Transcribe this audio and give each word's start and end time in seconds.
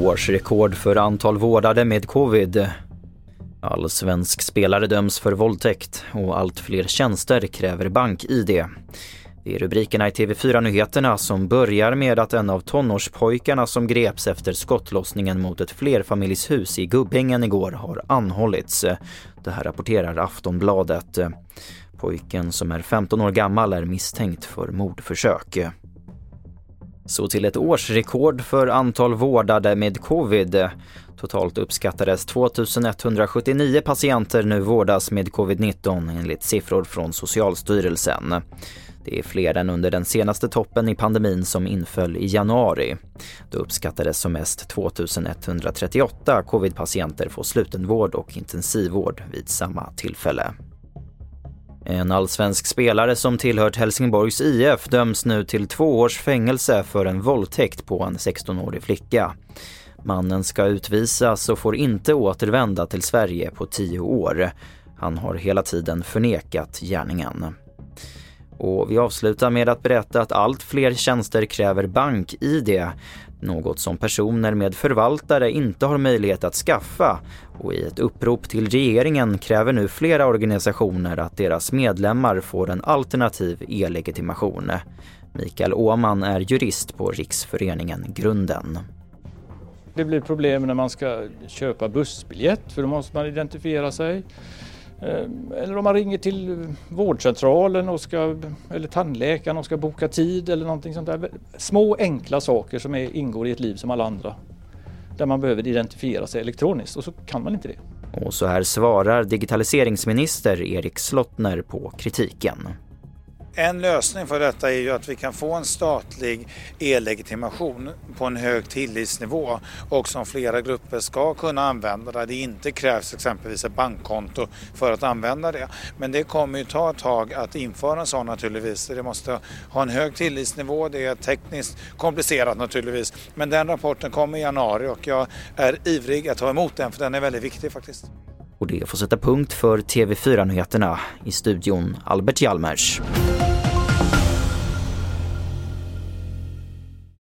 Årsrekord 0.00 0.74
för 0.74 0.96
antal 0.96 1.38
vårdade 1.38 1.84
med 1.84 2.06
covid. 2.06 2.66
Allsvensk 3.60 4.42
spelare 4.42 4.86
döms 4.86 5.18
för 5.18 5.32
våldtäkt 5.32 6.04
och 6.12 6.38
allt 6.38 6.60
fler 6.60 6.84
tjänster 6.84 7.46
kräver 7.46 7.88
bank-id. 7.88 8.64
Det 9.44 9.54
är 9.54 9.58
rubrikerna 9.58 10.08
i 10.08 10.10
TV4-nyheterna 10.10 11.18
som 11.18 11.48
börjar 11.48 11.94
med 11.94 12.18
att 12.18 12.32
en 12.32 12.50
av 12.50 12.60
tonårspojkarna 12.60 13.66
som 13.66 13.86
greps 13.86 14.26
efter 14.26 14.52
skottlossningen 14.52 15.40
mot 15.40 15.60
ett 15.60 15.70
flerfamiljshus 15.70 16.78
i 16.78 16.86
Gubbängen 16.86 17.44
igår 17.44 17.72
har 17.72 18.02
anhållits. 18.06 18.84
Det 19.44 19.50
här 19.50 19.64
rapporterar 19.64 20.16
Aftonbladet. 20.16 21.18
Pojken 22.02 22.52
som 22.52 22.72
är 22.72 22.82
15 22.82 23.20
år 23.20 23.30
gammal 23.30 23.72
är 23.72 23.84
misstänkt 23.84 24.44
för 24.44 24.68
mordförsök. 24.68 25.58
Så 27.06 27.28
till 27.28 27.44
ett 27.44 27.56
årsrekord 27.56 28.40
för 28.40 28.66
antal 28.66 29.14
vårdade 29.14 29.76
med 29.76 30.00
covid. 30.00 30.68
Totalt 31.16 31.58
uppskattades 31.58 32.26
2179 32.26 33.80
patienter 33.84 34.42
nu 34.42 34.60
vårdas 34.60 35.10
med 35.10 35.28
covid-19 35.28 36.18
enligt 36.18 36.42
siffror 36.42 36.84
från 36.84 37.12
Socialstyrelsen. 37.12 38.34
Det 39.04 39.18
är 39.18 39.22
fler 39.22 39.56
än 39.56 39.70
under 39.70 39.90
den 39.90 40.04
senaste 40.04 40.48
toppen 40.48 40.88
i 40.88 40.94
pandemin 40.94 41.44
som 41.44 41.66
inföll 41.66 42.16
i 42.16 42.26
januari. 42.26 42.96
Då 43.50 43.58
uppskattades 43.58 44.18
som 44.18 44.32
mest 44.32 44.68
2138 44.68 46.42
covid-patienter 46.42 47.28
få 47.28 47.44
slutenvård 47.44 48.14
och 48.14 48.36
intensivvård 48.36 49.22
vid 49.32 49.48
samma 49.48 49.92
tillfälle. 49.96 50.54
En 51.92 52.12
allsvensk 52.12 52.66
spelare 52.66 53.16
som 53.16 53.38
tillhört 53.38 53.76
Helsingborgs 53.76 54.40
IF 54.40 54.88
döms 54.88 55.24
nu 55.24 55.44
till 55.44 55.68
två 55.68 56.00
års 56.00 56.18
fängelse 56.18 56.82
för 56.82 57.06
en 57.06 57.20
våldtäkt 57.20 57.86
på 57.86 58.02
en 58.02 58.16
16-årig 58.16 58.82
flicka. 58.82 59.36
Mannen 60.02 60.44
ska 60.44 60.64
utvisas 60.64 61.48
och 61.48 61.58
får 61.58 61.76
inte 61.76 62.14
återvända 62.14 62.86
till 62.86 63.02
Sverige 63.02 63.50
på 63.50 63.66
tio 63.66 64.00
år. 64.00 64.50
Han 64.98 65.18
har 65.18 65.34
hela 65.34 65.62
tiden 65.62 66.02
förnekat 66.02 66.80
gärningen. 66.80 67.54
Och 68.58 68.90
vi 68.90 68.98
avslutar 68.98 69.50
med 69.50 69.68
att 69.68 69.82
berätta 69.82 70.20
att 70.20 70.32
allt 70.32 70.62
fler 70.62 70.94
tjänster 70.94 71.44
kräver 71.44 71.86
bank-id. 71.86 72.82
Något 73.40 73.78
som 73.78 73.96
personer 73.96 74.54
med 74.54 74.74
förvaltare 74.74 75.50
inte 75.50 75.86
har 75.86 75.98
möjlighet 75.98 76.44
att 76.44 76.54
skaffa. 76.54 77.20
Och 77.60 77.74
i 77.74 77.82
ett 77.82 77.98
upprop 77.98 78.48
till 78.48 78.68
regeringen 78.68 79.38
kräver 79.38 79.72
nu 79.72 79.88
flera 79.88 80.26
organisationer 80.26 81.16
att 81.16 81.36
deras 81.36 81.72
medlemmar 81.72 82.40
får 82.40 82.70
en 82.70 82.84
alternativ 82.84 83.62
e-legitimation. 83.68 84.72
Mikael 85.32 85.74
Åman 85.74 86.22
är 86.22 86.40
jurist 86.40 86.96
på 86.96 87.10
Riksföreningen 87.10 88.04
Grunden. 88.08 88.78
Det 89.94 90.04
blir 90.04 90.20
problem 90.20 90.66
när 90.66 90.74
man 90.74 90.90
ska 90.90 91.28
köpa 91.46 91.88
bussbiljett 91.88 92.72
för 92.72 92.82
då 92.82 92.88
måste 92.88 93.16
man 93.16 93.26
identifiera 93.26 93.92
sig. 93.92 94.22
Eh, 95.02 95.26
eller 95.62 95.76
om 95.76 95.84
man 95.84 95.94
ringer 95.94 96.18
till 96.18 96.66
vårdcentralen 96.88 97.88
och 97.88 98.00
ska, 98.00 98.36
eller 98.70 98.88
tandläkaren 98.88 99.56
och 99.56 99.64
ska 99.64 99.76
boka 99.76 100.08
tid 100.08 100.48
eller 100.48 100.64
någonting 100.64 100.94
sånt 100.94 101.06
där. 101.06 101.30
Små 101.56 101.96
enkla 101.98 102.40
saker 102.40 102.78
som 102.78 102.94
är, 102.94 103.16
ingår 103.16 103.46
i 103.46 103.50
ett 103.50 103.60
liv 103.60 103.74
som 103.74 103.90
alla 103.90 104.04
andra. 104.04 104.34
Där 105.18 105.26
man 105.26 105.40
behöver 105.40 105.66
identifiera 105.66 106.26
sig 106.26 106.40
elektroniskt 106.40 106.96
och 106.96 107.04
så 107.04 107.12
kan 107.26 107.42
man 107.44 107.54
inte 107.54 107.68
det. 107.68 107.78
Och 108.26 108.34
så 108.34 108.46
här 108.46 108.62
svarar 108.62 109.24
digitaliseringsminister 109.24 110.62
Erik 110.62 110.98
Slottner 110.98 111.62
på 111.62 111.92
kritiken. 111.98 112.68
En 113.54 113.80
lösning 113.80 114.26
för 114.26 114.40
detta 114.40 114.72
är 114.72 114.78
ju 114.78 114.90
att 114.90 115.08
vi 115.08 115.16
kan 115.16 115.32
få 115.32 115.54
en 115.54 115.64
statlig 115.64 116.48
e-legitimation 116.78 117.90
på 118.18 118.24
en 118.24 118.36
hög 118.36 118.68
tillitsnivå 118.68 119.60
och 119.88 120.08
som 120.08 120.26
flera 120.26 120.60
grupper 120.60 121.00
ska 121.00 121.34
kunna 121.34 121.62
använda 121.62 122.12
där 122.12 122.26
det 122.26 122.34
inte 122.34 122.70
krävs 122.70 123.14
exempelvis 123.14 123.64
ett 123.64 123.76
bankkonto 123.76 124.46
för 124.74 124.92
att 124.92 125.02
använda 125.02 125.52
det. 125.52 125.68
Men 125.98 126.12
det 126.12 126.22
kommer 126.22 126.58
ju 126.58 126.64
ta 126.64 126.90
ett 126.90 126.98
tag 126.98 127.34
att 127.34 127.54
införa 127.54 128.00
en 128.00 128.06
sån 128.06 128.26
naturligtvis. 128.26 128.86
Det 128.86 129.02
måste 129.02 129.38
ha 129.70 129.82
en 129.82 129.88
hög 129.88 130.14
tillitsnivå, 130.14 130.88
det 130.88 131.06
är 131.06 131.14
tekniskt 131.14 131.78
komplicerat 131.96 132.58
naturligtvis. 132.58 133.12
Men 133.34 133.50
den 133.50 133.66
rapporten 133.66 134.10
kommer 134.10 134.38
i 134.38 134.40
januari 134.40 134.88
och 134.88 135.06
jag 135.06 135.26
är 135.56 135.88
ivrig 135.88 136.28
att 136.28 136.38
ta 136.38 136.50
emot 136.50 136.76
den 136.76 136.92
för 136.92 136.98
den 136.98 137.14
är 137.14 137.20
väldigt 137.20 137.42
viktig 137.42 137.72
faktiskt. 137.72 138.04
Och 138.58 138.66
det 138.66 138.88
får 138.88 138.98
sätta 138.98 139.16
punkt 139.16 139.52
för 139.52 139.78
TV4-nyheterna 139.78 141.00
i 141.24 141.32
studion 141.32 141.96
Albert 142.04 142.40
Hjalmers. 142.40 143.00